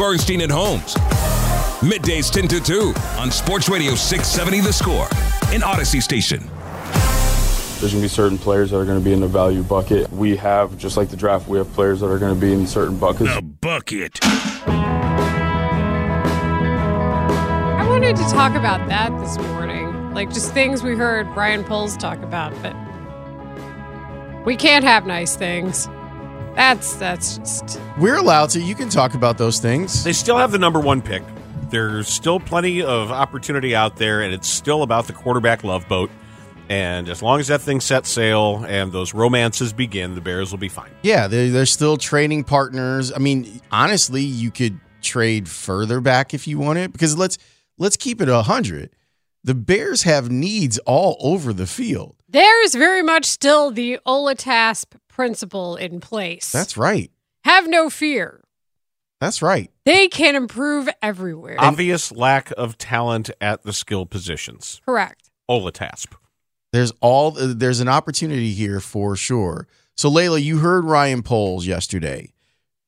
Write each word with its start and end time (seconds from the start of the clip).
Bernstein 0.00 0.40
and 0.40 0.50
Holmes. 0.50 0.94
Middays 1.84 2.32
10 2.32 2.48
to 2.48 2.58
2 2.58 2.94
on 3.18 3.30
Sports 3.30 3.68
Radio 3.68 3.94
670 3.94 4.60
The 4.60 4.72
Score 4.72 5.04
in 5.54 5.60
Audacy 5.60 6.02
Station. 6.02 6.38
There's 7.78 7.92
going 7.92 8.00
to 8.00 8.00
be 8.00 8.08
certain 8.08 8.38
players 8.38 8.70
that 8.70 8.78
are 8.78 8.86
going 8.86 8.98
to 8.98 9.04
be 9.04 9.12
in 9.12 9.20
the 9.20 9.28
value 9.28 9.62
bucket. 9.62 10.10
We 10.10 10.36
have, 10.36 10.78
just 10.78 10.96
like 10.96 11.10
the 11.10 11.18
draft, 11.18 11.48
we 11.48 11.58
have 11.58 11.70
players 11.74 12.00
that 12.00 12.06
are 12.06 12.18
going 12.18 12.34
to 12.34 12.40
be 12.40 12.50
in 12.50 12.66
certain 12.66 12.98
buckets. 12.98 13.34
The 13.34 13.42
bucket. 13.42 14.24
I 14.24 14.66
wanted 17.86 18.16
to 18.16 18.22
talk 18.30 18.54
about 18.54 18.88
that 18.88 19.10
this 19.20 19.36
morning. 19.48 20.14
Like 20.14 20.32
just 20.32 20.54
things 20.54 20.82
we 20.82 20.96
heard 20.96 21.26
Ryan 21.36 21.62
Poles 21.62 21.98
talk 21.98 22.22
about, 22.22 22.54
but 22.62 22.74
we 24.46 24.56
can't 24.56 24.82
have 24.82 25.04
nice 25.04 25.36
things. 25.36 25.90
That's 26.54 26.94
that's 26.94 27.38
just 27.38 27.80
We're 27.98 28.16
allowed 28.18 28.50
to. 28.50 28.60
You 28.60 28.74
can 28.74 28.88
talk 28.88 29.14
about 29.14 29.38
those 29.38 29.58
things. 29.60 30.04
They 30.04 30.12
still 30.12 30.36
have 30.36 30.52
the 30.52 30.58
number 30.58 30.80
one 30.80 31.00
pick. 31.00 31.22
There's 31.70 32.08
still 32.08 32.40
plenty 32.40 32.82
of 32.82 33.10
opportunity 33.12 33.74
out 33.74 33.96
there, 33.96 34.20
and 34.22 34.34
it's 34.34 34.48
still 34.48 34.82
about 34.82 35.06
the 35.06 35.12
quarterback 35.12 35.62
love 35.64 35.86
boat. 35.88 36.10
And 36.68 37.08
as 37.08 37.22
long 37.22 37.40
as 37.40 37.48
that 37.48 37.60
thing 37.60 37.80
sets 37.80 38.08
sail 38.10 38.64
and 38.68 38.92
those 38.92 39.12
romances 39.14 39.72
begin, 39.72 40.14
the 40.14 40.20
Bears 40.20 40.50
will 40.52 40.58
be 40.58 40.68
fine. 40.68 40.90
Yeah, 41.02 41.26
they're, 41.26 41.48
they're 41.50 41.66
still 41.66 41.96
trading 41.96 42.44
partners. 42.44 43.12
I 43.12 43.18
mean, 43.18 43.60
honestly, 43.72 44.22
you 44.22 44.50
could 44.52 44.78
trade 45.02 45.48
further 45.48 46.00
back 46.00 46.32
if 46.34 46.46
you 46.46 46.58
wanted 46.58 46.92
because 46.92 47.16
let's 47.16 47.38
let's 47.78 47.96
keep 47.96 48.20
it 48.20 48.28
a 48.28 48.42
hundred. 48.42 48.90
The 49.42 49.54
Bears 49.54 50.02
have 50.02 50.30
needs 50.30 50.78
all 50.78 51.16
over 51.20 51.52
the 51.52 51.66
field. 51.66 52.16
there's 52.28 52.74
very 52.74 53.02
much 53.02 53.24
still 53.24 53.70
the 53.70 53.98
Olatasp 54.06 54.92
principle 55.20 55.76
in 55.76 56.00
place. 56.00 56.50
That's 56.50 56.78
right. 56.78 57.10
have 57.44 57.68
no 57.68 57.90
fear. 57.90 58.42
That's 59.20 59.42
right. 59.42 59.70
They 59.84 60.08
can 60.08 60.34
improve 60.34 60.88
everywhere. 61.02 61.56
Obvious 61.58 62.10
lack 62.10 62.50
of 62.56 62.78
talent 62.78 63.28
at 63.38 63.62
the 63.62 63.74
skill 63.74 64.06
positions. 64.06 64.80
Correct. 64.86 65.28
Olatasp. 65.50 66.14
There's 66.72 66.90
all 67.02 67.32
there's 67.32 67.80
an 67.80 67.88
opportunity 67.88 68.52
here 68.52 68.80
for 68.80 69.14
sure. 69.14 69.68
So 69.94 70.10
Layla, 70.10 70.42
you 70.42 70.60
heard 70.60 70.86
Ryan 70.86 71.22
Poles 71.22 71.66
yesterday 71.66 72.32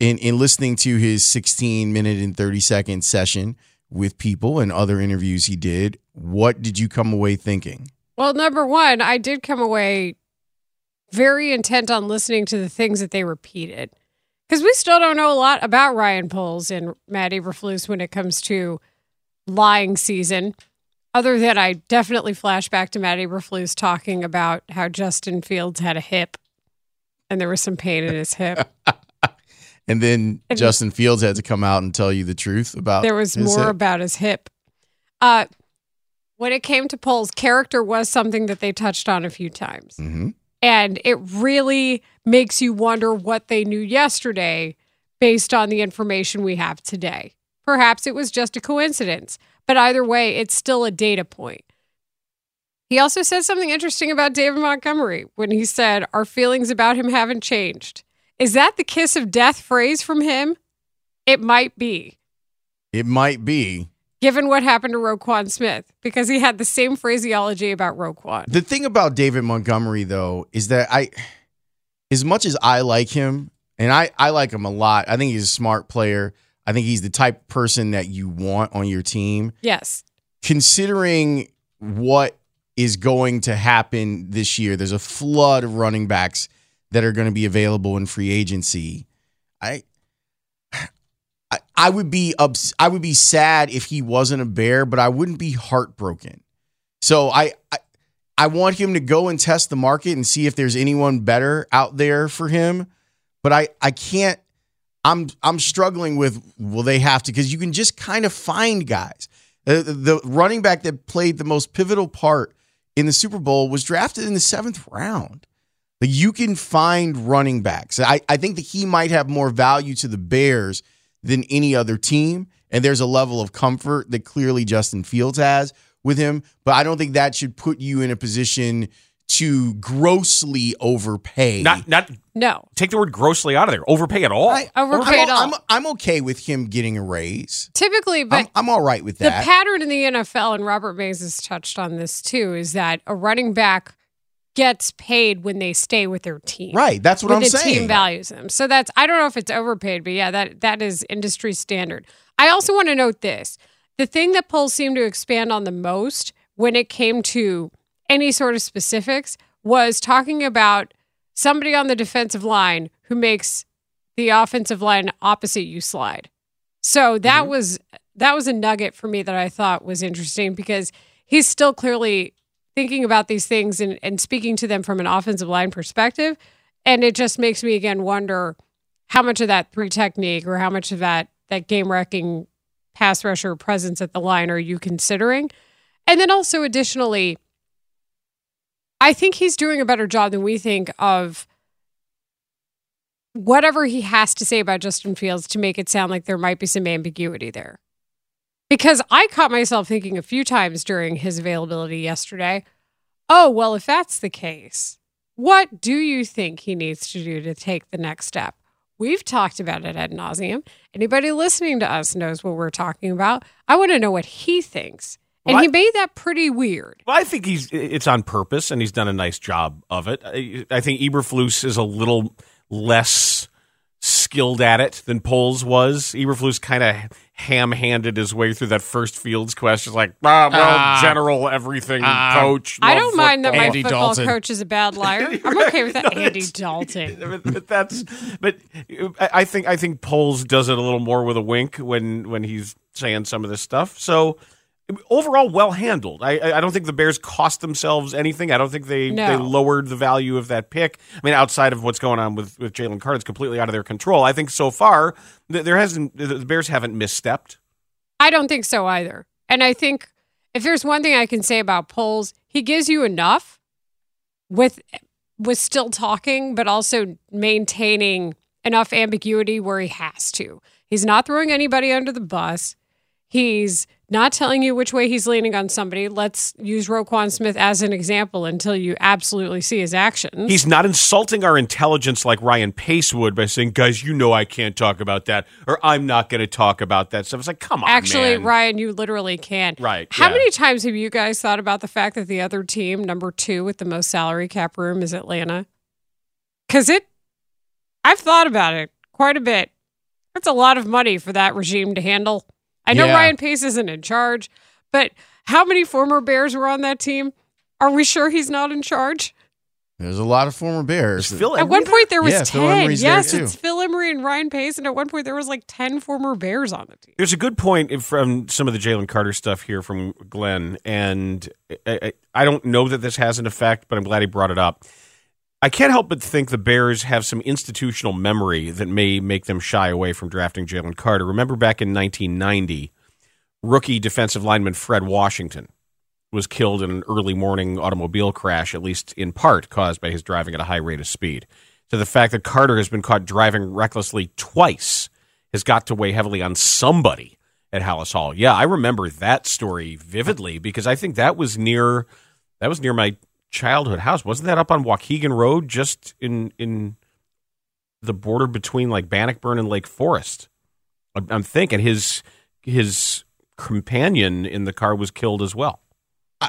in 0.00 0.16
in 0.16 0.38
listening 0.38 0.76
to 0.76 0.96
his 0.96 1.26
16 1.26 1.92
minute 1.92 2.16
and 2.16 2.34
30 2.34 2.60
second 2.60 3.04
session 3.04 3.56
with 3.90 4.16
people 4.16 4.58
and 4.58 4.72
other 4.72 5.02
interviews 5.02 5.46
he 5.46 5.56
did. 5.56 5.98
What 6.12 6.62
did 6.62 6.78
you 6.78 6.88
come 6.88 7.12
away 7.12 7.36
thinking? 7.36 7.90
Well, 8.16 8.32
number 8.32 8.64
one, 8.64 9.02
I 9.02 9.18
did 9.18 9.42
come 9.42 9.60
away 9.60 10.14
very 11.12 11.52
intent 11.52 11.90
on 11.90 12.08
listening 12.08 12.46
to 12.46 12.58
the 12.58 12.68
things 12.68 13.00
that 13.00 13.10
they 13.10 13.24
repeated. 13.24 13.90
Because 14.48 14.62
we 14.62 14.72
still 14.74 14.98
don't 14.98 15.16
know 15.16 15.32
a 15.32 15.34
lot 15.38 15.62
about 15.62 15.94
Ryan 15.94 16.28
Poles 16.28 16.70
and 16.70 16.94
Matt 17.08 17.32
Eberflus 17.32 17.88
when 17.88 18.00
it 18.00 18.10
comes 18.10 18.40
to 18.42 18.80
lying 19.46 19.96
season, 19.96 20.54
other 21.14 21.38
than 21.38 21.56
I 21.58 21.74
definitely 21.88 22.34
flash 22.34 22.68
back 22.68 22.90
to 22.90 22.98
Matt 22.98 23.18
Eberflus 23.18 23.74
talking 23.74 24.22
about 24.24 24.62
how 24.70 24.88
Justin 24.88 25.40
Fields 25.42 25.80
had 25.80 25.96
a 25.96 26.00
hip 26.00 26.36
and 27.30 27.40
there 27.40 27.48
was 27.48 27.60
some 27.62 27.76
pain 27.76 28.04
in 28.04 28.14
his 28.14 28.34
hip. 28.34 28.70
And 29.88 30.00
then 30.00 30.40
And- 30.48 30.56
Justin 30.56 30.92
Fields 30.92 31.22
had 31.22 31.34
to 31.36 31.42
come 31.42 31.64
out 31.64 31.82
and 31.82 31.92
tell 31.92 32.12
you 32.12 32.22
the 32.22 32.36
truth 32.36 32.76
about 32.76 33.02
there 33.02 33.16
was 33.16 33.36
more 33.36 33.58
hip. 33.58 33.68
about 33.68 33.98
his 33.98 34.14
hip. 34.14 34.48
Uh, 35.20 35.46
when 36.36 36.52
it 36.52 36.62
came 36.62 36.86
to 36.86 36.96
Poles, 36.96 37.32
character 37.32 37.82
was 37.82 38.08
something 38.08 38.46
that 38.46 38.60
they 38.60 38.70
touched 38.72 39.08
on 39.08 39.24
a 39.24 39.30
few 39.30 39.50
times. 39.50 39.96
Mhm. 39.96 40.34
And 40.62 41.00
it 41.04 41.16
really 41.16 42.02
makes 42.24 42.62
you 42.62 42.72
wonder 42.72 43.12
what 43.12 43.48
they 43.48 43.64
knew 43.64 43.80
yesterday 43.80 44.76
based 45.20 45.52
on 45.52 45.68
the 45.68 45.82
information 45.82 46.42
we 46.42 46.56
have 46.56 46.80
today. 46.82 47.34
Perhaps 47.64 48.06
it 48.06 48.14
was 48.14 48.30
just 48.30 48.56
a 48.56 48.60
coincidence, 48.60 49.38
but 49.66 49.76
either 49.76 50.04
way, 50.04 50.36
it's 50.36 50.56
still 50.56 50.84
a 50.84 50.90
data 50.90 51.24
point. 51.24 51.64
He 52.88 52.98
also 52.98 53.22
said 53.22 53.42
something 53.42 53.70
interesting 53.70 54.10
about 54.10 54.34
David 54.34 54.60
Montgomery 54.60 55.26
when 55.34 55.50
he 55.50 55.64
said, 55.64 56.06
Our 56.12 56.24
feelings 56.24 56.70
about 56.70 56.96
him 56.96 57.08
haven't 57.08 57.42
changed. 57.42 58.04
Is 58.38 58.52
that 58.52 58.76
the 58.76 58.84
kiss 58.84 59.16
of 59.16 59.30
death 59.30 59.60
phrase 59.60 60.02
from 60.02 60.20
him? 60.20 60.56
It 61.24 61.40
might 61.40 61.78
be 61.78 62.18
It 62.92 63.06
might 63.06 63.44
be. 63.44 63.88
Given 64.22 64.46
what 64.46 64.62
happened 64.62 64.92
to 64.92 64.98
Roquan 64.98 65.50
Smith, 65.50 65.92
because 66.00 66.28
he 66.28 66.38
had 66.38 66.56
the 66.56 66.64
same 66.64 66.94
phraseology 66.94 67.72
about 67.72 67.98
Roquan. 67.98 68.44
The 68.46 68.60
thing 68.60 68.86
about 68.86 69.16
David 69.16 69.42
Montgomery, 69.42 70.04
though, 70.04 70.46
is 70.52 70.68
that 70.68 70.86
I, 70.92 71.10
as 72.10 72.24
much 72.24 72.46
as 72.46 72.56
I 72.62 72.82
like 72.82 73.10
him, 73.10 73.50
and 73.78 73.92
I, 73.92 74.10
I 74.16 74.30
like 74.30 74.52
him 74.52 74.64
a 74.64 74.70
lot, 74.70 75.06
I 75.08 75.16
think 75.16 75.32
he's 75.32 75.42
a 75.42 75.48
smart 75.48 75.88
player. 75.88 76.34
I 76.64 76.72
think 76.72 76.86
he's 76.86 77.02
the 77.02 77.10
type 77.10 77.40
of 77.40 77.48
person 77.48 77.90
that 77.90 78.06
you 78.06 78.28
want 78.28 78.72
on 78.76 78.86
your 78.86 79.02
team. 79.02 79.52
Yes. 79.60 80.04
Considering 80.40 81.48
what 81.80 82.38
is 82.76 82.96
going 82.96 83.40
to 83.40 83.56
happen 83.56 84.30
this 84.30 84.56
year, 84.56 84.76
there's 84.76 84.92
a 84.92 85.00
flood 85.00 85.64
of 85.64 85.74
running 85.74 86.06
backs 86.06 86.48
that 86.92 87.02
are 87.02 87.10
going 87.10 87.26
to 87.26 87.34
be 87.34 87.44
available 87.44 87.96
in 87.96 88.06
free 88.06 88.30
agency. 88.30 89.08
I, 89.60 89.82
I, 91.76 91.90
would 91.90 92.10
be 92.10 92.34
ups- 92.38 92.74
I 92.78 92.88
would 92.88 93.02
be 93.02 93.14
sad 93.14 93.70
if 93.70 93.86
he 93.86 94.02
wasn't 94.02 94.42
a 94.42 94.46
bear, 94.46 94.84
but 94.84 94.98
I 94.98 95.08
wouldn't 95.08 95.38
be 95.38 95.52
heartbroken. 95.52 96.42
So 97.00 97.30
I, 97.30 97.52
I 97.70 97.78
I 98.38 98.46
want 98.46 98.78
him 98.78 98.94
to 98.94 99.00
go 99.00 99.28
and 99.28 99.38
test 99.38 99.70
the 99.70 99.76
market 99.76 100.12
and 100.12 100.26
see 100.26 100.46
if 100.46 100.54
there's 100.56 100.76
anyone 100.76 101.20
better 101.20 101.66
out 101.70 101.96
there 101.96 102.28
for 102.28 102.48
him. 102.48 102.86
But 103.42 103.52
I 103.52 103.68
I 103.80 103.90
can't. 103.90 104.38
I'm 105.04 105.28
I'm 105.42 105.58
struggling 105.58 106.16
with 106.16 106.42
will 106.58 106.82
they 106.82 107.00
have 107.00 107.22
to 107.24 107.32
because 107.32 107.52
you 107.52 107.58
can 107.58 107.72
just 107.72 107.96
kind 107.96 108.24
of 108.24 108.32
find 108.32 108.86
guys. 108.86 109.28
Uh, 109.66 109.82
the 109.82 110.20
running 110.24 110.62
back 110.62 110.82
that 110.82 111.06
played 111.06 111.38
the 111.38 111.44
most 111.44 111.72
pivotal 111.72 112.08
part 112.08 112.54
in 112.96 113.06
the 113.06 113.12
Super 113.12 113.38
Bowl 113.38 113.68
was 113.68 113.84
drafted 113.84 114.24
in 114.24 114.34
the 114.34 114.40
seventh 114.40 114.86
round. 114.90 115.46
Like 116.00 116.10
you 116.10 116.32
can 116.32 116.56
find 116.56 117.28
running 117.28 117.62
backs. 117.62 118.00
I, 118.00 118.20
I 118.28 118.36
think 118.36 118.56
that 118.56 118.62
he 118.62 118.84
might 118.84 119.12
have 119.12 119.28
more 119.28 119.50
value 119.50 119.94
to 119.96 120.08
the 120.08 120.18
Bears 120.18 120.82
than 121.22 121.44
any 121.44 121.74
other 121.74 121.96
team. 121.96 122.48
And 122.70 122.84
there's 122.84 123.00
a 123.00 123.06
level 123.06 123.40
of 123.40 123.52
comfort 123.52 124.10
that 124.10 124.24
clearly 124.24 124.64
Justin 124.64 125.04
Fields 125.04 125.38
has 125.38 125.72
with 126.02 126.18
him. 126.18 126.42
But 126.64 126.72
I 126.74 126.82
don't 126.82 126.96
think 126.98 127.12
that 127.12 127.34
should 127.34 127.56
put 127.56 127.80
you 127.80 128.00
in 128.00 128.10
a 128.10 128.16
position 128.16 128.88
to 129.28 129.74
grossly 129.74 130.74
overpay. 130.80 131.62
Not 131.62 131.88
not 131.88 132.10
No. 132.34 132.68
take 132.74 132.90
the 132.90 132.98
word 132.98 133.12
grossly 133.12 133.56
out 133.56 133.68
of 133.68 133.72
there. 133.72 133.88
Overpay 133.88 134.24
at 134.24 134.32
all. 134.32 134.50
I, 134.50 134.70
Overpay 134.76 135.20
I'm, 135.20 135.28
it 135.28 135.30
all. 135.30 135.42
I'm, 135.42 135.52
I'm 135.68 135.86
okay 135.92 136.20
with 136.20 136.46
him 136.46 136.66
getting 136.66 136.98
a 136.98 137.02
raise. 137.02 137.70
Typically, 137.72 138.24
but 138.24 138.36
I'm, 138.36 138.48
I'm 138.54 138.68
all 138.68 138.82
right 138.82 139.02
with 139.02 139.18
that. 139.18 139.40
the 139.40 139.44
pattern 139.46 139.80
in 139.82 139.88
the 139.88 140.02
NFL, 140.04 140.56
and 140.56 140.66
Robert 140.66 140.94
Mays 140.94 141.20
has 141.20 141.38
touched 141.38 141.78
on 141.78 141.96
this 141.96 142.20
too, 142.20 142.54
is 142.54 142.72
that 142.74 143.00
a 143.06 143.14
running 143.14 143.54
back 143.54 143.94
gets 144.54 144.92
paid 144.92 145.44
when 145.44 145.58
they 145.58 145.72
stay 145.72 146.06
with 146.06 146.22
their 146.22 146.38
team. 146.40 146.74
right. 146.74 147.02
That's 147.02 147.22
what 147.22 147.30
when 147.30 147.36
I'm 147.36 147.42
the 147.42 147.50
saying. 147.50 147.78
team 147.80 147.88
values 147.88 148.28
them. 148.28 148.48
So 148.48 148.66
that's 148.66 148.90
I 148.96 149.06
don't 149.06 149.18
know 149.18 149.26
if 149.26 149.36
it's 149.36 149.50
overpaid, 149.50 150.04
but 150.04 150.12
yeah, 150.12 150.30
that 150.30 150.60
that 150.60 150.82
is 150.82 151.06
industry 151.08 151.52
standard. 151.52 152.06
I 152.38 152.48
also 152.48 152.74
want 152.74 152.88
to 152.88 152.94
note 152.94 153.20
this: 153.20 153.56
the 153.98 154.06
thing 154.06 154.32
that 154.32 154.48
Poles 154.48 154.74
seemed 154.74 154.96
to 154.96 155.04
expand 155.04 155.52
on 155.52 155.64
the 155.64 155.72
most 155.72 156.32
when 156.56 156.76
it 156.76 156.88
came 156.88 157.22
to 157.22 157.70
any 158.08 158.30
sort 158.32 158.54
of 158.54 158.62
specifics 158.62 159.36
was 159.64 160.00
talking 160.00 160.44
about 160.44 160.92
somebody 161.34 161.74
on 161.74 161.86
the 161.86 161.96
defensive 161.96 162.44
line 162.44 162.90
who 163.02 163.14
makes 163.14 163.64
the 164.16 164.28
offensive 164.28 164.82
line 164.82 165.10
opposite 165.22 165.62
you 165.62 165.80
slide. 165.80 166.28
So 166.82 167.18
that 167.18 167.42
mm-hmm. 167.42 167.50
was 167.50 167.78
that 168.16 168.34
was 168.34 168.46
a 168.46 168.52
nugget 168.52 168.94
for 168.94 169.08
me 169.08 169.22
that 169.22 169.34
I 169.34 169.48
thought 169.48 169.84
was 169.84 170.02
interesting 170.02 170.54
because 170.54 170.92
he's 171.24 171.48
still 171.48 171.72
clearly 171.72 172.34
thinking 172.74 173.04
about 173.04 173.28
these 173.28 173.46
things 173.46 173.80
and, 173.80 173.98
and 174.02 174.20
speaking 174.20 174.56
to 174.56 174.66
them 174.66 174.82
from 174.82 175.00
an 175.00 175.06
offensive 175.06 175.48
line 175.48 175.70
perspective. 175.70 176.36
And 176.84 177.04
it 177.04 177.14
just 177.14 177.38
makes 177.38 177.62
me 177.62 177.74
again 177.74 178.02
wonder 178.02 178.56
how 179.08 179.22
much 179.22 179.40
of 179.40 179.48
that 179.48 179.72
three 179.72 179.88
technique 179.88 180.46
or 180.46 180.58
how 180.58 180.70
much 180.70 180.90
of 180.92 180.98
that 181.00 181.28
that 181.48 181.68
game 181.68 181.92
wrecking 181.92 182.46
pass 182.94 183.24
rusher 183.24 183.56
presence 183.56 184.00
at 184.00 184.12
the 184.12 184.20
line 184.20 184.50
are 184.50 184.58
you 184.58 184.78
considering? 184.78 185.50
And 186.06 186.18
then 186.18 186.30
also 186.30 186.62
additionally, 186.62 187.38
I 189.00 189.12
think 189.12 189.34
he's 189.34 189.56
doing 189.56 189.80
a 189.80 189.84
better 189.84 190.06
job 190.06 190.32
than 190.32 190.42
we 190.42 190.58
think 190.58 190.90
of 190.98 191.46
whatever 193.34 193.86
he 193.86 194.02
has 194.02 194.34
to 194.34 194.44
say 194.44 194.60
about 194.60 194.80
Justin 194.80 195.14
Fields 195.14 195.46
to 195.48 195.58
make 195.58 195.78
it 195.78 195.88
sound 195.88 196.10
like 196.10 196.24
there 196.24 196.38
might 196.38 196.58
be 196.58 196.66
some 196.66 196.86
ambiguity 196.86 197.50
there. 197.50 197.78
Because 198.72 199.02
I 199.10 199.26
caught 199.26 199.50
myself 199.50 199.86
thinking 199.86 200.16
a 200.16 200.22
few 200.22 200.44
times 200.44 200.82
during 200.82 201.16
his 201.16 201.38
availability 201.38 201.98
yesterday, 201.98 202.64
oh, 203.28 203.50
well, 203.50 203.74
if 203.74 203.84
that's 203.84 204.18
the 204.18 204.30
case, 204.30 204.98
what 205.34 205.82
do 205.82 205.92
you 205.92 206.24
think 206.24 206.60
he 206.60 206.74
needs 206.74 207.12
to 207.12 207.22
do 207.22 207.42
to 207.42 207.54
take 207.54 207.90
the 207.90 207.98
next 207.98 208.24
step? 208.24 208.54
We've 208.96 209.22
talked 209.22 209.60
about 209.60 209.84
it 209.84 209.94
ad 209.94 210.10
nauseum. 210.10 210.66
Anybody 210.94 211.32
listening 211.32 211.80
to 211.80 211.92
us 211.92 212.14
knows 212.16 212.42
what 212.42 212.54
we're 212.54 212.70
talking 212.70 213.10
about. 213.10 213.44
I 213.68 213.76
want 213.76 213.90
to 213.90 213.98
know 213.98 214.10
what 214.10 214.24
he 214.24 214.62
thinks. 214.62 215.18
And 215.44 215.56
Well, 215.56 215.64
he 215.64 215.68
made 215.68 215.90
that 215.92 216.14
pretty 216.14 216.48
weird. 216.48 217.02
Well, 217.06 217.18
I 217.18 217.24
think 217.24 217.44
he's 217.44 217.68
it's 217.72 218.06
on 218.06 218.22
purpose, 218.22 218.70
and 218.70 218.80
he's 218.80 218.92
done 218.92 219.06
a 219.06 219.12
nice 219.12 219.38
job 219.38 219.84
of 219.90 220.08
it. 220.08 220.22
I, 220.24 220.64
I 220.70 220.80
think 220.80 221.02
Eberflus 221.02 221.62
is 221.62 221.76
a 221.76 221.82
little 221.82 222.34
less 222.70 223.48
skilled 224.32 224.60
at 224.62 224.80
it 224.80 225.02
than 225.04 225.20
Poles 225.20 225.62
was. 225.64 226.12
Eberflus 226.12 226.60
kind 226.60 226.82
of 226.82 226.96
ham-handed 227.34 228.16
his 228.16 228.34
way 228.34 228.54
through 228.54 228.68
that 228.68 228.80
first 228.80 229.18
Fields 229.18 229.54
question, 229.54 229.92
like, 229.92 230.12
ah, 230.24 230.48
well, 230.50 230.60
Ah. 230.78 230.98
general 231.02 231.48
everything, 231.48 232.02
Ah. 232.04 232.38
coach. 232.40 232.78
I 232.80 232.94
don't 232.94 233.14
mind 233.16 233.44
that 233.44 233.54
my 233.54 233.66
Andy 233.66 233.82
football 233.82 234.14
Dalton. 234.14 234.26
coach 234.26 234.48
is 234.50 234.60
a 234.62 234.64
bad 234.64 234.96
liar. 234.96 235.28
I'm 235.44 235.58
okay 235.66 235.84
with 235.84 235.92
that. 235.94 236.14
No, 236.14 236.22
Andy 236.22 236.42
Dalton. 236.50 237.16
but, 237.42 237.42
but 237.42 237.66
that's 237.66 238.04
but 238.40 238.56
I 239.20 239.28
I 239.42 239.44
think 239.44 239.66
I 239.66 239.76
think 239.76 240.00
Poles 240.00 240.44
does 240.44 240.68
it 240.68 240.78
a 240.78 240.80
little 240.80 241.00
more 241.00 241.24
with 241.24 241.36
a 241.36 241.42
wink 241.42 241.76
when 241.76 242.28
when 242.30 242.42
he's 242.44 242.74
saying 242.94 243.26
some 243.26 243.44
of 243.44 243.50
this 243.50 243.60
stuff. 243.60 243.98
So 243.98 244.38
overall, 245.10 245.48
well 245.48 245.72
handled. 245.72 246.22
I 246.22 246.56
I 246.56 246.60
don't 246.60 246.72
think 246.72 246.86
the 246.86 246.92
Bears 246.92 247.18
cost 247.18 247.60
themselves 247.60 248.14
anything. 248.14 248.50
I 248.50 248.58
don't 248.58 248.70
think 248.70 248.86
they 248.86 249.10
No. 249.10 249.26
they 249.26 249.36
lowered 249.36 249.88
the 249.88 249.96
value 249.96 250.36
of 250.36 250.48
that 250.48 250.70
pick. 250.70 250.98
I 251.16 251.20
mean, 251.24 251.34
outside 251.34 251.72
of 251.72 251.82
what's 251.82 251.98
going 251.98 252.18
on 252.18 252.34
with 252.34 252.58
with 252.58 252.72
Jalen 252.72 253.00
Carter, 253.00 253.16
it's 253.16 253.24
completely 253.24 253.58
out 253.60 253.68
of 253.68 253.72
their 253.72 253.82
control. 253.82 254.24
I 254.24 254.32
think 254.32 254.50
so 254.50 254.70
far 254.70 255.14
there 255.48 255.76
hasn't 255.76 256.16
the 256.16 256.26
the 256.26 256.46
Bears 256.46 256.68
haven't 256.68 256.94
misstepped. 256.96 257.56
I 258.20 258.30
don't 258.30 258.48
think 258.48 258.64
so 258.64 258.86
either. 258.86 259.26
And 259.48 259.62
I 259.64 259.72
think 259.72 260.08
if 260.54 260.62
there's 260.62 260.84
one 260.84 261.02
thing 261.02 261.14
I 261.14 261.26
can 261.26 261.42
say 261.42 261.58
about 261.58 261.88
Poles, 261.88 262.34
he 262.46 262.62
gives 262.62 262.88
you 262.88 263.04
enough 263.04 263.58
with 264.48 264.80
with 265.38 265.58
still 265.58 265.90
talking, 265.90 266.54
but 266.54 266.68
also 266.68 267.16
maintaining 267.30 268.34
enough 268.64 268.92
ambiguity 268.92 269.58
where 269.58 269.80
he 269.80 269.88
has 269.88 270.30
to. 270.32 270.60
He's 270.86 271.04
not 271.04 271.26
throwing 271.26 271.50
anybody 271.50 271.90
under 271.90 272.12
the 272.12 272.20
bus. 272.20 272.76
He's 273.28 273.86
not 274.12 274.30
telling 274.30 274.62
you 274.62 274.74
which 274.74 274.92
way 274.92 275.08
he's 275.08 275.26
leaning 275.26 275.54
on 275.54 275.68
somebody. 275.68 276.08
Let's 276.08 276.54
use 276.58 276.86
Roquan 276.86 277.32
Smith 277.32 277.56
as 277.56 277.82
an 277.82 277.92
example 277.92 278.44
until 278.44 278.76
you 278.76 278.94
absolutely 279.00 279.60
see 279.60 279.80
his 279.80 279.94
actions. 279.94 280.50
He's 280.50 280.66
not 280.66 280.86
insulting 280.86 281.42
our 281.42 281.58
intelligence 281.58 282.24
like 282.24 282.40
Ryan 282.40 282.72
Pace 282.72 283.12
would 283.12 283.34
by 283.34 283.46
saying, 283.46 283.70
"Guys, 283.72 284.04
you 284.04 284.14
know 284.14 284.32
I 284.32 284.44
can't 284.44 284.76
talk 284.76 285.00
about 285.00 285.24
that," 285.24 285.46
or 285.66 285.80
"I'm 285.82 286.06
not 286.06 286.28
going 286.28 286.40
to 286.40 286.46
talk 286.46 286.80
about 286.80 287.10
that 287.10 287.26
stuff." 287.26 287.40
It's 287.40 287.48
like, 287.48 287.58
come 287.58 287.82
on, 287.82 287.90
Actually, 287.90 288.36
man. 288.36 288.44
Ryan, 288.44 288.78
you 288.78 288.92
literally 288.92 289.38
can. 289.38 289.74
Right, 289.80 290.06
How 290.10 290.26
yeah. 290.26 290.32
many 290.32 290.50
times 290.50 290.84
have 290.84 290.94
you 290.94 291.10
guys 291.10 291.40
thought 291.40 291.58
about 291.58 291.80
the 291.80 291.88
fact 291.88 292.14
that 292.14 292.28
the 292.28 292.40
other 292.40 292.62
team, 292.62 293.02
number 293.02 293.32
two 293.32 293.64
with 293.64 293.78
the 293.78 293.84
most 293.84 294.10
salary 294.10 294.46
cap 294.46 294.78
room, 294.78 295.02
is 295.02 295.12
Atlanta? 295.12 295.66
Because 296.68 296.88
it, 296.88 297.08
I've 298.04 298.18
thought 298.18 298.46
about 298.46 298.74
it 298.74 298.90
quite 299.12 299.36
a 299.36 299.40
bit. 299.40 299.70
That's 300.34 300.46
a 300.46 300.52
lot 300.52 300.78
of 300.78 300.86
money 300.86 301.18
for 301.18 301.32
that 301.32 301.54
regime 301.54 301.94
to 301.94 302.00
handle. 302.00 302.46
I 302.86 302.94
know 302.94 303.06
Yeah. 303.06 303.14
Ryan 303.14 303.36
Pace 303.36 303.62
isn't 303.62 303.88
in 303.88 304.02
charge, 304.02 304.50
but 304.92 305.12
how 305.44 305.64
many 305.64 305.84
former 305.84 306.20
Bears 306.20 306.54
were 306.56 306.66
on 306.68 306.80
that 306.82 306.98
team? 306.98 307.32
Are 307.80 307.90
we 307.90 308.04
sure 308.04 308.30
he's 308.30 308.50
not 308.50 308.70
in 308.72 308.82
charge? 308.82 309.34
There's 309.98 310.18
a 310.18 310.24
lot 310.24 310.48
of 310.48 310.54
former 310.56 310.82
Bears. 310.82 311.30
Phil 311.30 311.56
At 311.56 311.68
one 311.68 311.82
Emery 311.82 311.90
point 311.92 312.10
there 312.10 312.22
was 312.22 312.32
Yeah, 312.32 312.42
ten. 312.42 312.62
Emery's 312.78 313.02
yes, 313.04 313.30
too. 313.30 313.44
it's 313.44 313.54
Phil 313.54 313.80
Emery 313.80 314.10
and 314.10 314.24
Ryan 314.24 314.50
Pace, 314.50 314.76
and 314.78 314.86
at 314.86 314.96
one 314.96 315.08
point 315.08 315.24
there 315.24 315.34
was 315.36 315.46
like 315.46 315.62
ten 315.68 316.00
former 316.00 316.34
Bears 316.34 316.72
on 316.72 316.86
the 316.88 316.96
team. 316.96 317.14
There's 317.18 317.32
a 317.32 317.36
good 317.36 317.56
point 317.56 318.02
from 318.02 318.48
some 318.48 318.66
of 318.66 318.72
the 318.74 318.80
Jalen 318.80 319.06
Carter 319.06 319.32
stuff 319.32 319.62
here 319.62 319.80
from 319.80 320.12
Glenn, 320.28 320.76
and 320.84 321.48
I, 321.86 321.98
I, 322.02 322.12
I 322.34 322.44
don't 322.44 322.64
know 322.64 322.88
that 322.88 322.98
this 322.98 323.14
has 323.16 323.38
an 323.38 323.46
effect, 323.46 323.86
but 323.88 323.96
I'm 323.96 324.02
glad 324.02 324.22
he 324.22 324.26
brought 324.26 324.50
it 324.50 324.58
up. 324.58 324.84
I 325.64 325.68
can't 325.68 325.92
help 325.92 326.08
but 326.08 326.20
think 326.20 326.50
the 326.50 326.58
Bears 326.58 327.04
have 327.04 327.24
some 327.24 327.40
institutional 327.42 328.12
memory 328.12 328.70
that 328.70 328.88
may 328.88 329.20
make 329.20 329.46
them 329.46 329.60
shy 329.60 329.90
away 329.90 330.12
from 330.12 330.28
drafting 330.28 330.66
Jalen 330.66 330.96
Carter. 330.96 331.24
Remember 331.24 331.54
back 331.54 331.80
in 331.80 331.94
1990, 331.94 332.90
rookie 333.62 334.00
defensive 334.00 334.42
lineman 334.42 334.74
Fred 334.74 335.04
Washington 335.04 335.68
was 336.32 336.48
killed 336.48 336.82
in 336.82 336.90
an 336.90 337.04
early 337.08 337.34
morning 337.34 337.78
automobile 337.78 338.32
crash, 338.32 338.74
at 338.74 338.82
least 338.82 339.12
in 339.12 339.30
part 339.30 339.68
caused 339.68 340.00
by 340.00 340.10
his 340.10 340.24
driving 340.24 340.52
at 340.52 340.60
a 340.60 340.64
high 340.64 340.76
rate 340.76 340.98
of 340.98 341.06
speed. 341.06 341.46
So 341.92 341.96
the 341.96 342.06
fact 342.06 342.32
that 342.32 342.42
Carter 342.42 342.76
has 342.78 342.88
been 342.88 343.02
caught 343.02 343.24
driving 343.24 343.72
recklessly 343.72 344.32
twice 344.36 345.08
has 345.52 345.62
got 345.62 345.86
to 345.86 345.94
weigh 345.94 346.10
heavily 346.10 346.42
on 346.42 346.56
somebody 346.56 347.38
at 347.72 347.82
Halas 347.82 348.14
Hall. 348.14 348.34
Yeah, 348.34 348.52
I 348.52 348.64
remember 348.64 349.08
that 349.08 349.46
story 349.46 349.94
vividly 349.94 350.58
because 350.58 350.88
I 350.88 350.96
think 350.96 351.14
that 351.14 351.36
was 351.36 351.56
near 351.56 352.06
that 352.58 352.68
was 352.68 352.80
near 352.80 352.92
my 352.92 353.16
childhood 353.52 354.00
house. 354.00 354.24
Wasn't 354.24 354.46
that 354.46 354.58
up 354.58 354.72
on 354.72 354.82
Waukegan 354.82 355.36
Road, 355.36 355.68
just 355.68 356.14
in 356.20 356.52
in 356.58 356.96
the 358.00 358.14
border 358.14 358.48
between 358.48 358.90
like 358.90 359.08
Bannockburn 359.08 359.58
and 359.58 359.68
Lake 359.68 359.86
Forest? 359.86 360.48
I'm- 361.14 361.42
thinking 361.42 361.78
his 361.78 362.22
his 362.62 363.24
companion 363.56 364.44
in 364.46 364.64
the 364.64 364.72
car 364.72 364.96
was 364.96 365.10
killed 365.10 365.42
as 365.42 365.54
well. 365.54 365.80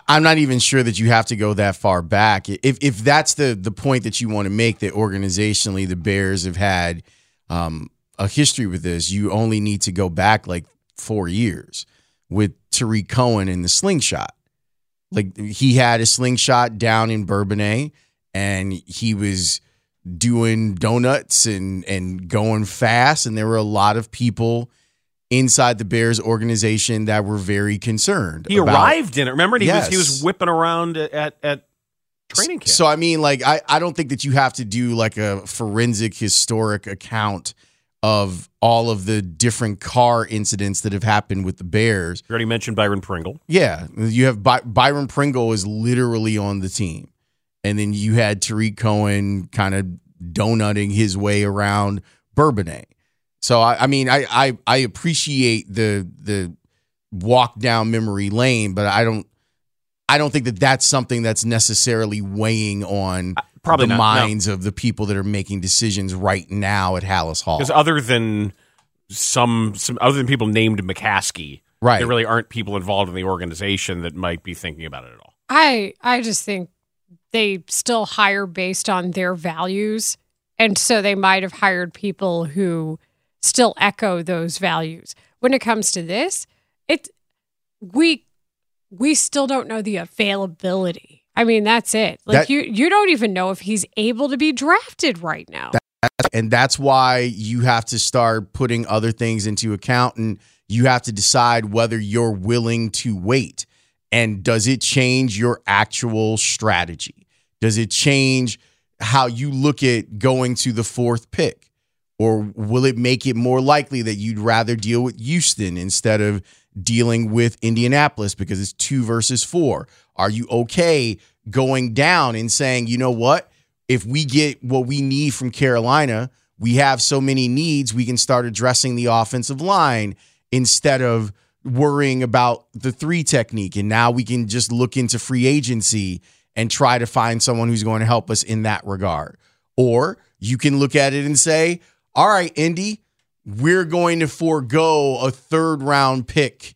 I'm 0.08 0.24
not 0.24 0.40
even 0.40 0.58
sure 0.58 0.82
that 0.82 0.98
you 0.98 1.10
have 1.10 1.28
to 1.28 1.36
go 1.36 1.54
that 1.54 1.76
far 1.76 2.02
back. 2.02 2.50
If 2.50 2.78
if 2.82 3.00
that's 3.00 3.36
the 3.36 3.54
the 3.60 3.72
point 3.72 4.04
that 4.06 4.20
you 4.20 4.30
want 4.30 4.48
to 4.48 4.50
make, 4.50 4.80
that 4.80 4.94
organizationally 4.94 5.88
the 5.88 5.96
Bears 5.96 6.46
have 6.46 6.56
had 6.56 7.04
um, 7.50 7.92
a 8.18 8.28
history 8.28 8.66
with 8.66 8.82
this, 8.82 9.12
you 9.12 9.32
only 9.32 9.60
need 9.60 9.82
to 9.82 9.92
go 9.92 10.10
back 10.10 10.48
like 10.48 10.66
four 10.98 11.28
years 11.28 11.86
with 12.30 12.54
Tarik 12.72 13.08
Cohen 13.10 13.48
in 13.48 13.62
the 13.62 13.70
slingshot. 13.70 14.34
Like 15.14 15.38
he 15.38 15.76
had 15.76 16.02
a 16.02 16.06
slingshot 16.06 16.78
down 16.78 17.12
in 17.12 17.26
Bourbonnais, 17.26 17.92
and 18.34 18.74
he 18.74 19.14
was 19.14 19.62
doing 20.18 20.76
donuts 20.76 21.46
and 21.46 21.86
and 21.86 22.28
going 22.28 22.66
fast, 22.66 23.26
and 23.26 23.38
there 23.38 23.48
were 23.48 23.56
a 23.56 23.64
lot 23.64 23.98
of 23.98 24.12
people 24.12 24.70
inside 25.30 25.78
the 25.78 25.86
Bears 25.86 26.20
organization 26.20 27.06
that 27.06 27.26
were 27.26 27.38
very 27.38 27.78
concerned. 27.78 28.46
He 28.50 28.58
about- 28.58 28.74
arrived 28.74 29.18
in 29.18 29.28
it. 29.28 29.32
Remember, 29.32 29.58
he 29.60 29.68
was 29.68 29.88
he 29.88 29.98
was 29.98 30.22
whipping 30.24 30.50
around 30.50 30.98
at 30.98 31.38
at 31.44 31.68
training 32.30 32.60
camp. 32.60 32.70
So 32.70 32.86
I 32.86 32.96
mean, 32.96 33.22
like, 33.22 33.44
I, 33.44 33.62
I 33.68 33.80
don't 33.80 33.96
think 33.96 34.10
that 34.10 34.24
you 34.24 34.32
have 34.32 34.54
to 34.54 34.66
do 34.66 34.96
like 34.96 35.18
a 35.18 35.46
forensic 35.48 36.14
historic 36.14 36.88
account 36.88 37.54
of 38.04 38.50
all 38.62 38.90
of 38.90 39.06
the 39.06 39.22
different 39.22 39.80
car 39.80 40.28
incidents 40.28 40.82
that 40.82 40.92
have 40.92 41.04
happened 41.04 41.46
with 41.46 41.58
the 41.58 41.64
Bears. 41.64 42.22
you 42.28 42.34
already 42.34 42.46
mentioned 42.46 42.76
Byron 42.76 43.00
Pringle. 43.00 43.40
Yeah, 43.48 43.88
you 43.98 44.26
have 44.26 44.44
By- 44.44 44.60
Byron 44.62 45.08
Pringle 45.08 45.54
is 45.54 45.66
literally 45.66 46.38
on 46.38 46.60
the 46.60 46.68
team, 46.68 47.10
and 47.64 47.80
then 47.80 47.94
you 47.94 48.14
had 48.16 48.42
Tarik 48.42 48.76
Cohen 48.76 49.48
kind 49.48 49.74
of 49.74 49.88
donutting 50.22 50.92
his 50.92 51.18
way 51.18 51.44
around 51.44 52.02
Bourbonnais. 52.36 52.86
So 53.42 53.62
I, 53.62 53.84
I 53.84 53.88
mean, 53.88 54.10
I, 54.10 54.26
I 54.30 54.58
I 54.68 54.78
appreciate 54.78 55.74
the 55.74 56.08
the 56.20 56.56
walk 57.12 57.58
down 57.60 57.90
memory 57.90 58.30
lane, 58.30 58.74
but 58.74 58.86
I 58.86 59.04
don't 59.06 59.26
I 60.10 60.18
don't 60.18 60.32
think 60.32 60.46
that 60.46 60.60
that's 60.60 60.86
something 60.86 61.24
that's 61.24 61.46
necessarily 61.46 62.22
weighing 62.22 62.84
on 62.84 63.36
Probably 63.64 63.86
the 63.88 63.96
not, 63.98 64.16
no. 64.16 64.22
minds 64.28 64.48
of 64.48 64.64
the 64.64 64.72
people 64.72 65.06
that 65.08 65.18
are 65.18 65.24
making 65.24 65.62
decisions 65.62 66.14
right 66.14 66.50
now 66.52 66.96
at 66.98 67.04
Halas 67.04 67.42
Hall. 67.44 67.58
Because 67.60 67.72
other 67.72 68.02
than 68.02 68.54
some, 69.10 69.74
some 69.76 69.98
other 70.02 70.18
than 70.18 70.28
people 70.28 70.48
named 70.48 70.82
McCaskey, 70.84 71.62
Right. 71.82 71.98
there 72.00 72.08
really 72.08 72.26
aren't 72.26 72.50
people 72.50 72.78
involved 72.78 73.10
in 73.10 73.16
the 73.16 73.24
organization 73.26 74.02
that 74.04 74.16
might 74.16 74.42
be 74.44 74.54
thinking 74.54 74.86
about 74.86 75.04
it 75.06 75.12
at 75.14 75.20
all. 75.20 75.34
I 75.50 75.94
I 76.02 76.22
just 76.22 76.44
think 76.44 76.70
they 77.32 77.64
still 77.68 78.06
hire 78.06 78.46
based 78.46 78.90
on 78.90 79.12
their 79.12 79.34
values, 79.36 80.18
and 80.58 80.78
so 80.78 81.02
they 81.02 81.16
might 81.16 81.44
have 81.44 81.52
hired 81.54 81.94
people 81.94 82.46
who 82.46 83.00
still 83.42 83.74
echo 83.78 84.24
those 84.24 84.58
values. 84.60 85.14
When 85.40 85.54
it 85.54 85.60
comes 85.60 85.92
to 85.92 86.02
this, 86.02 86.48
it 86.88 87.10
we 87.82 88.26
we 88.90 89.14
still 89.14 89.48
don't 89.48 89.68
know 89.68 89.82
the 89.82 89.98
availability. 89.98 91.23
I 91.36 91.44
mean, 91.44 91.64
that's 91.64 91.96
it. 91.96 92.20
Like 92.26 92.48
That- 92.48 92.50
you 92.50 92.62
you 92.62 92.90
don't 92.90 93.10
even 93.10 93.34
know 93.34 93.52
if 93.52 93.62
he's 93.62 93.86
able 93.98 94.30
to 94.30 94.38
be 94.38 94.52
drafted 94.52 95.20
right 95.20 95.50
now. 95.50 95.72
and 96.34 96.52
that's 96.52 96.78
why 96.78 97.20
you 97.20 97.62
have 97.62 97.86
to 97.86 97.98
start 98.00 98.54
putting 98.54 98.86
other 98.88 99.12
things 99.12 99.48
into 99.48 99.74
account 99.74 100.18
and 100.18 100.38
you 100.68 100.86
have 100.86 101.02
to 101.04 101.12
decide 101.12 101.72
whether 101.72 101.98
you're 101.98 102.32
willing 102.32 102.90
to 102.90 103.16
wait 103.16 103.66
and 104.12 104.44
does 104.44 104.68
it 104.68 104.82
change 104.82 105.38
your 105.40 105.62
actual 105.66 106.38
strategy 106.38 107.26
does 107.62 107.78
it 107.78 107.90
change 107.90 108.60
how 109.00 109.28
you 109.28 109.50
look 109.50 109.82
at 109.82 110.20
going 110.20 110.56
to 110.56 110.74
the 110.74 110.84
fourth 110.84 111.32
pick 111.32 111.72
or 112.20 112.52
will 112.56 112.84
it 112.86 112.98
make 112.98 113.26
it 113.26 113.36
more 113.36 113.62
likely 113.62 114.02
that 114.02 114.16
you'd 114.16 114.40
rather 114.40 114.76
deal 114.76 115.02
with 115.04 115.18
Houston 115.20 115.78
instead 115.78 116.20
of 116.22 116.42
dealing 116.82 117.32
with 117.32 117.58
Indianapolis 117.62 118.36
because 118.36 118.62
it's 118.62 118.74
2 118.74 119.04
versus 119.04 119.44
4 119.44 119.88
are 120.16 120.30
you 120.30 120.48
okay 120.50 121.18
going 121.50 121.94
down 121.94 122.36
and 122.36 122.52
saying 122.52 122.88
you 122.88 122.98
know 122.98 123.12
what 123.12 123.52
if 123.88 124.06
we 124.06 124.26
get 124.26 124.64
what 124.64 124.86
we 124.86 125.02
need 125.02 125.34
from 125.34 125.52
Carolina, 125.52 126.30
we 126.58 126.76
have 126.76 127.02
so 127.02 127.20
many 127.20 127.48
needs, 127.48 127.94
we 127.94 128.06
can 128.06 128.18
start 128.18 128.46
addressing 128.46 128.96
the 128.96 129.06
offensive 129.06 129.62
line 129.62 130.16
instead 130.52 131.02
of 131.02 131.32
worrying 131.64 132.24
about 132.24 132.66
the 132.74 132.92
three 132.92 133.24
technique. 133.24 133.76
And 133.76 133.88
now 133.88 134.12
we 134.12 134.24
can 134.24 134.48
just 134.48 134.72
look 134.72 134.98
into 134.98 135.20
free 135.20 135.46
agency 135.46 136.22
and 136.56 136.70
try 136.70 136.98
to 136.98 137.06
find 137.06 137.42
someone 137.42 137.68
who's 137.68 137.84
going 137.84 138.00
to 138.02 138.06
help 138.06 138.30
us 138.30 138.44
in 138.44 138.64
that 138.64 138.86
regard. 138.86 139.38
Or 139.76 140.18
you 140.40 140.58
can 140.58 140.80
look 140.80 140.96
at 140.96 141.14
it 141.14 141.26
and 141.26 141.40
say, 141.40 141.80
all 142.14 142.30
right, 142.30 142.52
Indy, 142.56 143.03
we're 143.46 143.86
going 143.86 144.20
to 144.20 144.28
forego 144.28 145.18
a 145.20 145.32
third 145.32 145.82
round 145.82 146.28
pick 146.28 146.76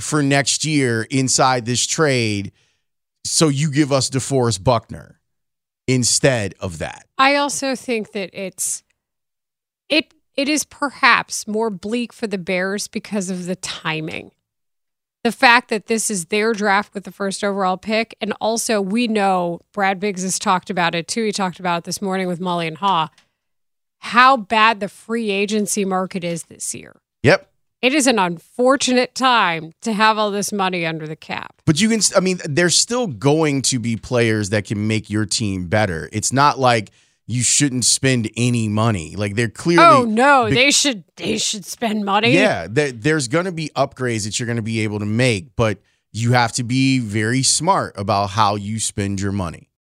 for 0.00 0.22
next 0.22 0.64
year 0.64 1.06
inside 1.10 1.64
this 1.64 1.86
trade. 1.86 2.52
So 3.24 3.48
you 3.48 3.70
give 3.70 3.92
us 3.92 4.10
DeForest 4.10 4.64
Buckner 4.64 5.20
instead 5.86 6.54
of 6.60 6.78
that. 6.78 7.06
I 7.18 7.36
also 7.36 7.74
think 7.74 8.12
that 8.12 8.30
it's 8.32 8.82
it 9.88 10.14
it 10.36 10.48
is 10.48 10.64
perhaps 10.64 11.46
more 11.48 11.70
bleak 11.70 12.12
for 12.12 12.26
the 12.26 12.38
Bears 12.38 12.88
because 12.88 13.28
of 13.30 13.46
the 13.46 13.56
timing. 13.56 14.30
The 15.24 15.32
fact 15.32 15.68
that 15.70 15.86
this 15.86 16.10
is 16.10 16.26
their 16.26 16.52
draft 16.52 16.94
with 16.94 17.02
the 17.04 17.10
first 17.10 17.42
overall 17.42 17.76
pick. 17.76 18.16
And 18.20 18.32
also, 18.40 18.80
we 18.80 19.08
know 19.08 19.60
Brad 19.72 19.98
Biggs 19.98 20.22
has 20.22 20.38
talked 20.38 20.70
about 20.70 20.94
it 20.94 21.08
too. 21.08 21.24
He 21.24 21.32
talked 21.32 21.58
about 21.58 21.78
it 21.78 21.84
this 21.84 22.00
morning 22.00 22.28
with 22.28 22.38
Mully 22.38 22.68
and 22.68 22.78
Haugh 22.78 23.08
how 23.98 24.36
bad 24.36 24.80
the 24.80 24.88
free 24.88 25.30
agency 25.30 25.84
market 25.84 26.24
is 26.24 26.44
this 26.44 26.74
year. 26.74 27.00
Yep. 27.22 27.50
It 27.80 27.94
is 27.94 28.08
an 28.08 28.18
unfortunate 28.18 29.14
time 29.14 29.72
to 29.82 29.92
have 29.92 30.18
all 30.18 30.32
this 30.32 30.52
money 30.52 30.84
under 30.84 31.06
the 31.06 31.14
cap. 31.14 31.62
But 31.64 31.80
you 31.80 31.88
can, 31.88 32.00
I 32.16 32.20
mean, 32.20 32.40
there's 32.44 32.76
still 32.76 33.06
going 33.06 33.62
to 33.62 33.78
be 33.78 33.96
players 33.96 34.50
that 34.50 34.64
can 34.64 34.88
make 34.88 35.08
your 35.08 35.26
team 35.26 35.68
better. 35.68 36.08
It's 36.12 36.32
not 36.32 36.58
like 36.58 36.90
you 37.28 37.42
shouldn't 37.42 37.84
spend 37.84 38.30
any 38.36 38.68
money. 38.68 39.14
Like 39.14 39.36
they're 39.36 39.48
clearly. 39.48 39.84
Oh 39.84 40.04
no, 40.04 40.46
be- 40.46 40.54
they 40.54 40.70
should 40.72 41.04
they 41.16 41.38
should 41.38 41.64
spend 41.64 42.04
money. 42.04 42.32
Yeah, 42.32 42.66
there, 42.68 42.90
there's 42.90 43.28
going 43.28 43.44
to 43.44 43.52
be 43.52 43.70
upgrades 43.76 44.24
that 44.24 44.40
you're 44.40 44.46
going 44.46 44.56
to 44.56 44.62
be 44.62 44.80
able 44.80 44.98
to 44.98 45.06
make, 45.06 45.54
but 45.54 45.78
you 46.10 46.32
have 46.32 46.52
to 46.52 46.64
be 46.64 46.98
very 46.98 47.42
smart 47.42 47.94
about 47.96 48.30
how 48.30 48.56
you 48.56 48.80
spend 48.80 49.20
your 49.20 49.32
money. 49.32 49.67